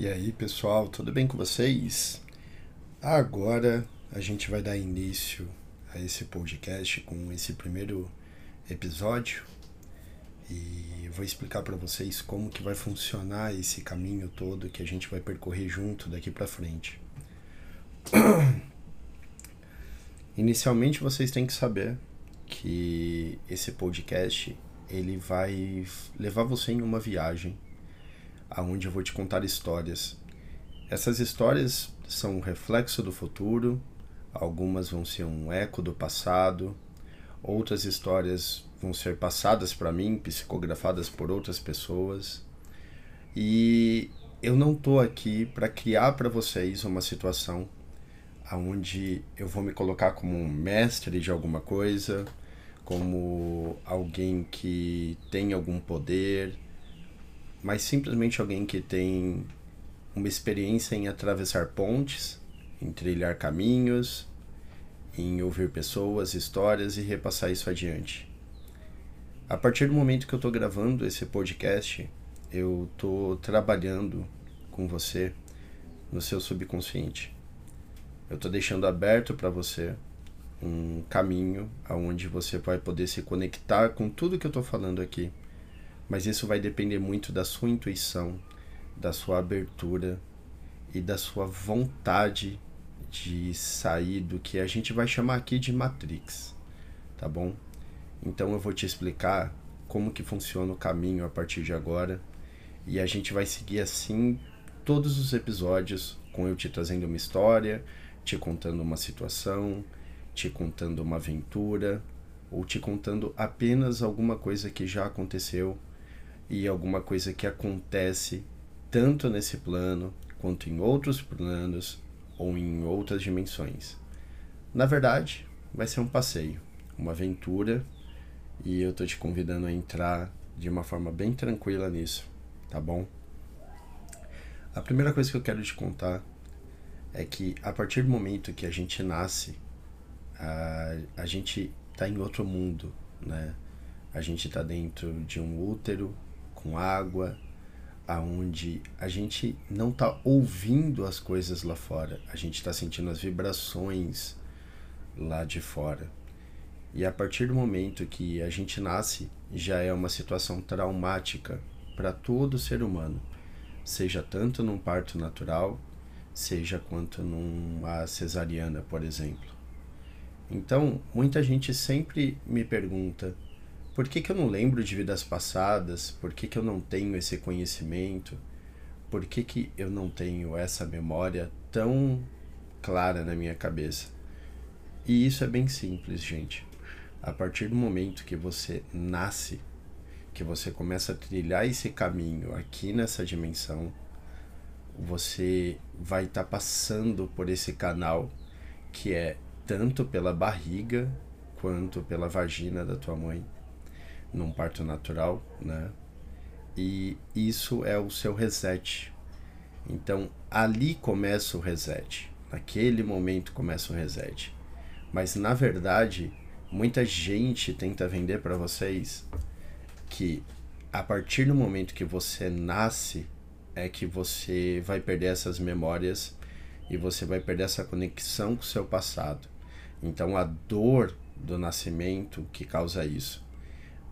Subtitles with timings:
[0.00, 2.22] E aí, pessoal, tudo bem com vocês?
[3.02, 5.48] Agora a gente vai dar início
[5.92, 8.08] a esse podcast com esse primeiro
[8.70, 9.42] episódio
[10.48, 15.08] e vou explicar para vocês como que vai funcionar esse caminho todo que a gente
[15.08, 17.00] vai percorrer junto daqui para frente.
[20.38, 21.98] Inicialmente vocês têm que saber
[22.46, 24.56] que esse podcast
[24.88, 25.84] ele vai
[26.16, 27.58] levar você em uma viagem
[28.50, 30.16] aonde eu vou te contar histórias.
[30.90, 33.80] Essas histórias são um reflexo do futuro,
[34.32, 36.76] algumas vão ser um eco do passado,
[37.42, 42.44] outras histórias vão ser passadas para mim, psicografadas por outras pessoas.
[43.36, 44.10] E
[44.42, 47.68] eu não tô aqui para criar para vocês uma situação
[48.50, 52.24] aonde eu vou me colocar como um mestre de alguma coisa,
[52.84, 56.56] como alguém que tem algum poder,
[57.62, 59.44] mas simplesmente alguém que tem
[60.14, 62.40] uma experiência em atravessar pontes,
[62.80, 64.28] em trilhar caminhos,
[65.16, 68.30] em ouvir pessoas, histórias e repassar isso adiante.
[69.48, 72.08] A partir do momento que eu estou gravando esse podcast,
[72.52, 74.26] eu estou trabalhando
[74.70, 75.32] com você
[76.12, 77.34] no seu subconsciente.
[78.30, 79.94] Eu estou deixando aberto para você
[80.62, 85.32] um caminho aonde você vai poder se conectar com tudo que eu estou falando aqui
[86.08, 88.40] mas isso vai depender muito da sua intuição,
[88.96, 90.18] da sua abertura
[90.94, 92.58] e da sua vontade
[93.10, 96.54] de sair do que a gente vai chamar aqui de Matrix,
[97.16, 97.54] tá bom?
[98.22, 99.54] Então eu vou te explicar
[99.86, 102.20] como que funciona o caminho a partir de agora
[102.86, 104.38] e a gente vai seguir assim
[104.84, 107.84] todos os episódios com eu te trazendo uma história,
[108.24, 109.84] te contando uma situação,
[110.34, 112.02] te contando uma aventura
[112.50, 115.78] ou te contando apenas alguma coisa que já aconteceu
[116.48, 118.44] e alguma coisa que acontece
[118.90, 122.00] tanto nesse plano quanto em outros planos
[122.38, 123.96] ou em outras dimensões.
[124.72, 126.60] Na verdade, vai ser um passeio,
[126.96, 127.84] uma aventura,
[128.64, 132.26] e eu tô te convidando a entrar de uma forma bem tranquila nisso,
[132.70, 133.06] tá bom?
[134.74, 136.22] A primeira coisa que eu quero te contar
[137.12, 139.56] é que a partir do momento que a gente nasce,
[140.38, 143.54] a, a gente tá em outro mundo, né?
[144.12, 146.14] A gente tá dentro de um útero
[146.68, 147.36] com água,
[148.06, 153.20] aonde a gente não está ouvindo as coisas lá fora, a gente está sentindo as
[153.20, 154.36] vibrações
[155.16, 156.10] lá de fora.
[156.92, 161.60] E a partir do momento que a gente nasce, já é uma situação traumática
[161.96, 163.20] para todo ser humano,
[163.84, 165.80] seja tanto num parto natural,
[166.34, 169.48] seja quanto numa cesariana, por exemplo.
[170.50, 173.34] Então, muita gente sempre me pergunta
[173.98, 176.12] por que, que eu não lembro de vidas passadas?
[176.12, 178.38] Por que, que eu não tenho esse conhecimento?
[179.10, 182.22] Por que, que eu não tenho essa memória tão
[182.80, 184.06] clara na minha cabeça?
[185.04, 186.64] E isso é bem simples, gente.
[187.20, 189.60] A partir do momento que você nasce,
[190.32, 193.92] que você começa a trilhar esse caminho aqui nessa dimensão,
[194.96, 198.30] você vai estar tá passando por esse canal
[198.92, 201.10] que é tanto pela barriga
[201.60, 203.44] quanto pela vagina da tua mãe
[204.32, 205.90] num parto natural, né?
[206.76, 209.12] E isso é o seu reset.
[209.88, 212.30] Então ali começa o reset.
[212.52, 214.54] Naquele momento começa o reset.
[215.12, 216.32] Mas na verdade,
[216.70, 219.26] muita gente tenta vender para vocês
[220.08, 220.42] que
[220.92, 223.26] a partir do momento que você nasce
[223.74, 226.36] é que você vai perder essas memórias
[226.90, 229.48] e você vai perder essa conexão com o seu passado.
[230.02, 233.44] Então a dor do nascimento que causa isso.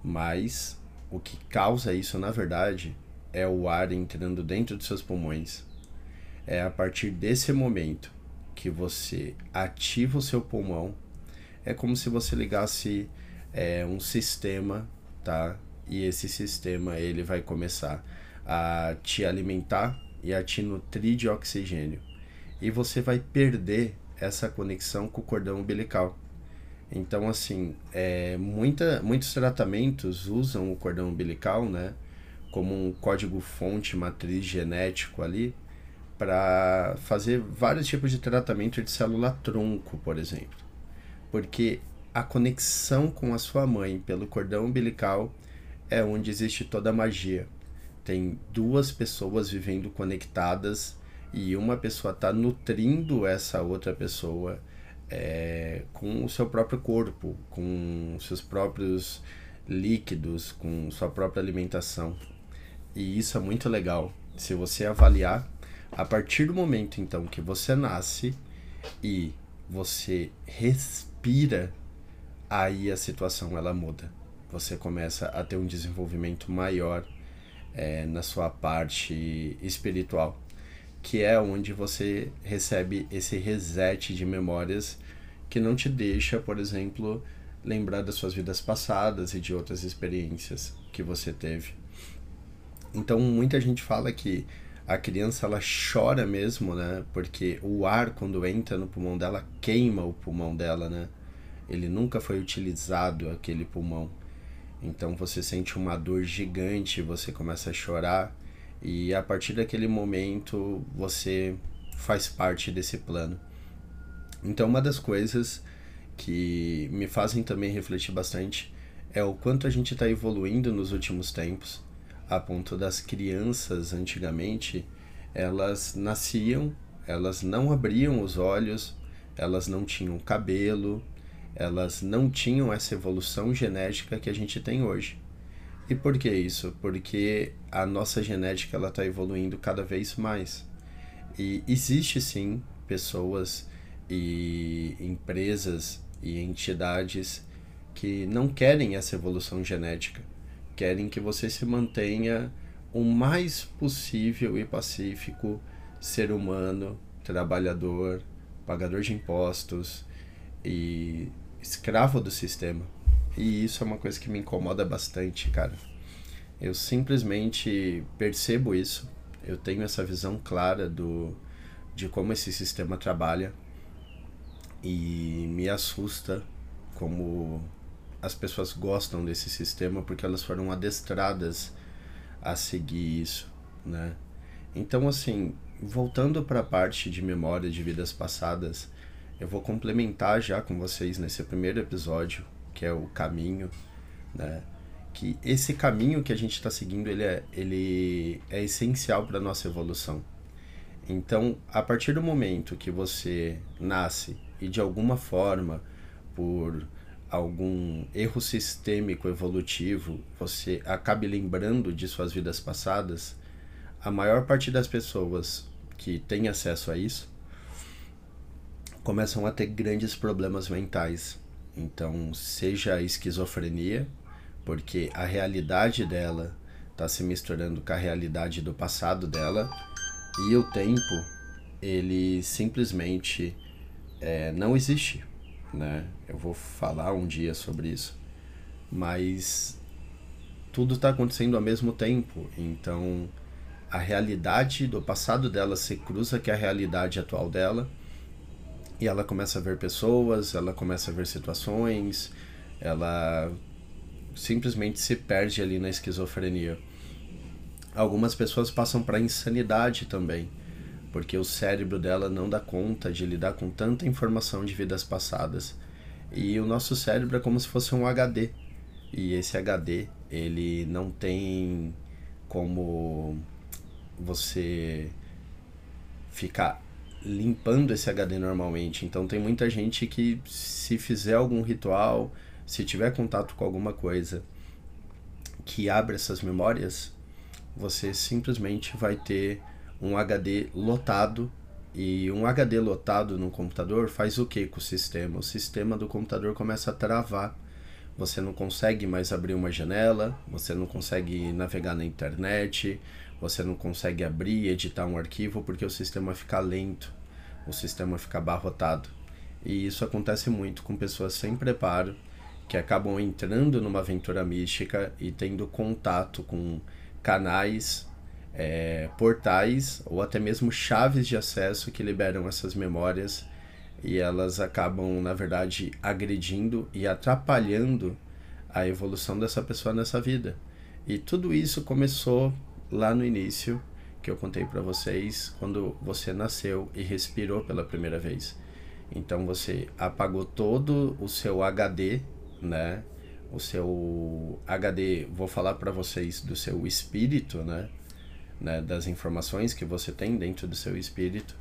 [0.08, 0.80] Mas
[1.10, 2.96] o que causa isso, na verdade,
[3.32, 5.64] é o ar entrando dentro dos seus pulmões.
[6.46, 8.12] É a partir desse momento
[8.54, 10.94] que você ativa o seu pulmão.
[11.64, 13.10] É como se você ligasse
[13.52, 14.88] é, um sistema,
[15.24, 15.56] tá?
[15.88, 18.04] E esse sistema ele vai começar
[18.46, 22.00] a te alimentar e a te nutrir de oxigênio.
[22.62, 26.16] E você vai perder essa conexão com o cordão umbilical.
[26.90, 31.94] Então, assim, é, muita, muitos tratamentos usam o cordão umbilical, né?
[32.50, 35.54] Como um código-fonte matriz genético ali,
[36.16, 40.58] para fazer vários tipos de tratamento de célula-tronco, por exemplo.
[41.30, 41.80] Porque
[42.14, 45.32] a conexão com a sua mãe pelo cordão umbilical
[45.90, 47.46] é onde existe toda a magia.
[48.04, 50.96] Tem duas pessoas vivendo conectadas
[51.32, 54.60] e uma pessoa está nutrindo essa outra pessoa
[55.10, 59.22] é, com o seu próprio corpo, com seus próprios
[59.68, 62.16] líquidos, com sua própria alimentação.
[62.94, 64.12] E isso é muito legal.
[64.36, 65.48] Se você avaliar,
[65.92, 68.34] A partir do momento então que você nasce
[69.02, 69.32] e
[69.68, 71.72] você respira,
[72.50, 74.10] aí a situação ela muda.
[74.52, 77.02] Você começa a ter um desenvolvimento maior
[77.74, 80.38] é, na sua parte espiritual,
[81.06, 84.98] que é onde você recebe esse reset de memórias
[85.48, 87.22] que não te deixa, por exemplo,
[87.64, 91.74] lembrar das suas vidas passadas e de outras experiências que você teve.
[92.92, 94.44] Então, muita gente fala que
[94.84, 95.60] a criança ela
[95.92, 97.04] chora mesmo, né?
[97.12, 101.08] Porque o ar quando entra no pulmão dela queima o pulmão dela, né?
[101.70, 104.10] Ele nunca foi utilizado aquele pulmão.
[104.82, 108.36] Então você sente uma dor gigante, você começa a chorar
[108.82, 111.56] e a partir daquele momento você
[111.96, 113.38] faz parte desse plano.
[114.42, 115.62] Então uma das coisas
[116.16, 118.74] que me fazem também refletir bastante
[119.12, 121.84] é o quanto a gente está evoluindo nos últimos tempos
[122.28, 124.84] a ponto das crianças antigamente
[125.32, 126.74] elas nasciam,
[127.06, 128.96] elas não abriam os olhos,
[129.36, 131.02] elas não tinham cabelo,
[131.54, 135.18] elas não tinham essa evolução genética que a gente tem hoje.
[135.88, 136.76] E por que isso?
[136.80, 140.66] Porque a nossa genética ela está evoluindo cada vez mais.
[141.38, 143.68] E existe sim pessoas
[144.08, 147.46] e empresas e entidades
[147.94, 150.22] que não querem essa evolução genética
[150.76, 152.52] querem que você se mantenha
[152.92, 155.60] o mais possível e pacífico
[155.98, 158.22] ser humano, trabalhador,
[158.66, 160.04] pagador de impostos
[160.62, 161.28] e
[161.60, 162.84] escravo do sistema.
[163.36, 165.74] E isso é uma coisa que me incomoda bastante, cara.
[166.60, 169.08] Eu simplesmente percebo isso,
[169.44, 171.36] eu tenho essa visão clara do
[171.94, 173.54] de como esse sistema trabalha
[174.82, 176.42] e me assusta
[176.94, 177.62] como
[178.20, 181.72] as pessoas gostam desse sistema porque elas foram adestradas
[182.42, 183.50] a seguir isso,
[183.84, 184.14] né?
[184.74, 188.90] Então, assim, voltando para a parte de memória de vidas passadas,
[189.40, 192.44] eu vou complementar já com vocês nesse primeiro episódio,
[192.76, 193.70] que é o caminho,
[194.34, 194.62] né?
[195.14, 199.66] Que esse caminho que a gente está seguindo, ele é, ele é essencial para nossa
[199.66, 200.22] evolução.
[201.08, 205.82] Então, a partir do momento que você nasce e de alguma forma,
[206.34, 206.86] por
[207.30, 213.36] algum erro sistêmico evolutivo, você acabe lembrando de suas vidas passadas,
[214.04, 217.34] a maior parte das pessoas que tem acesso a isso
[219.02, 221.38] começam a ter grandes problemas mentais.
[221.76, 224.08] Então, seja a esquizofrenia,
[224.64, 226.56] porque a realidade dela
[226.92, 229.70] está se misturando com a realidade do passado dela,
[230.48, 231.00] e o tempo,
[231.82, 233.56] ele simplesmente
[234.20, 235.22] é, não existe
[235.76, 236.06] né?
[236.26, 238.18] Eu vou falar um dia sobre isso.
[238.90, 239.80] Mas
[240.72, 243.28] tudo está acontecendo ao mesmo tempo, então
[243.90, 247.88] a realidade do passado dela se cruza com a realidade atual dela
[249.00, 252.32] e ela começa a ver pessoas, ela começa a ver situações,
[252.80, 253.52] ela
[254.34, 256.78] simplesmente se perde ali na esquizofrenia.
[257.94, 260.50] Algumas pessoas passam para insanidade também
[261.16, 265.74] porque o cérebro dela não dá conta de lidar com tanta informação de vidas passadas.
[266.30, 268.50] E o nosso cérebro é como se fosse um HD.
[269.14, 271.94] E esse HD, ele não tem
[272.50, 273.38] como
[274.18, 275.10] você
[276.30, 276.82] ficar
[277.26, 279.04] limpando esse HD normalmente.
[279.04, 282.32] Então tem muita gente que se fizer algum ritual,
[282.64, 284.42] se tiver contato com alguma coisa
[285.64, 287.12] que abre essas memórias,
[287.76, 289.60] você simplesmente vai ter
[290.00, 291.50] um HD lotado
[291.94, 295.38] e um HD lotado no computador faz o que com o sistema?
[295.38, 297.58] O sistema do computador começa a travar.
[298.16, 303.00] Você não consegue mais abrir uma janela, você não consegue navegar na internet,
[303.40, 307.12] você não consegue abrir e editar um arquivo porque o sistema fica lento,
[307.66, 309.08] o sistema fica abarrotado.
[309.64, 312.14] E isso acontece muito com pessoas sem preparo
[312.68, 316.80] que acabam entrando numa aventura mística e tendo contato com
[317.22, 318.08] canais
[318.54, 323.44] é, portais ou até mesmo chaves de acesso que liberam essas memórias
[324.02, 328.16] e elas acabam, na verdade, agredindo e atrapalhando
[328.68, 330.56] a evolução dessa pessoa nessa vida.
[331.06, 332.52] E tudo isso começou
[332.90, 333.80] lá no início,
[334.26, 338.58] que eu contei para vocês, quando você nasceu e respirou pela primeira vez.
[339.14, 342.22] Então você apagou todo o seu HD,
[342.60, 343.04] né?
[343.52, 347.88] O seu HD, vou falar para vocês do seu espírito, né?
[348.60, 351.56] né, das informações que você tem dentro do seu espírito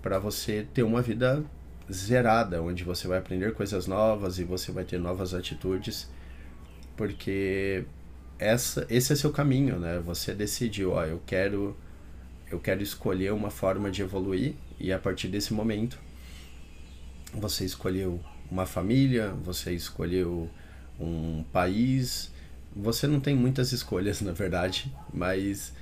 [0.00, 1.44] para você ter uma vida
[1.92, 6.10] zerada, onde você vai aprender coisas novas e você vai ter novas atitudes,
[6.96, 7.84] porque
[8.38, 9.98] essa, esse é seu caminho, né?
[9.98, 11.76] Você decidiu, ó, eu quero
[12.50, 15.98] eu quero escolher uma forma de evoluir e a partir desse momento
[17.32, 20.48] você escolheu uma família, você escolheu
[20.98, 22.32] um país,
[22.74, 25.72] você não tem muitas escolhas na verdade, mas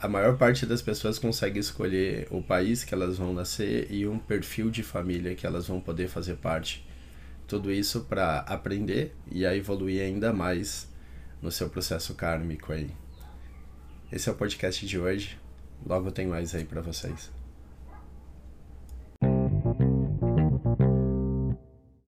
[0.00, 4.18] a maior parte das pessoas consegue escolher o país que elas vão nascer e um
[4.18, 6.86] perfil de família que elas vão poder fazer parte.
[7.48, 10.88] Tudo isso para aprender e a evoluir ainda mais
[11.42, 12.90] no seu processo kármico aí.
[14.12, 15.38] Esse é o podcast de hoje.
[15.86, 17.30] Logo tem mais aí para vocês.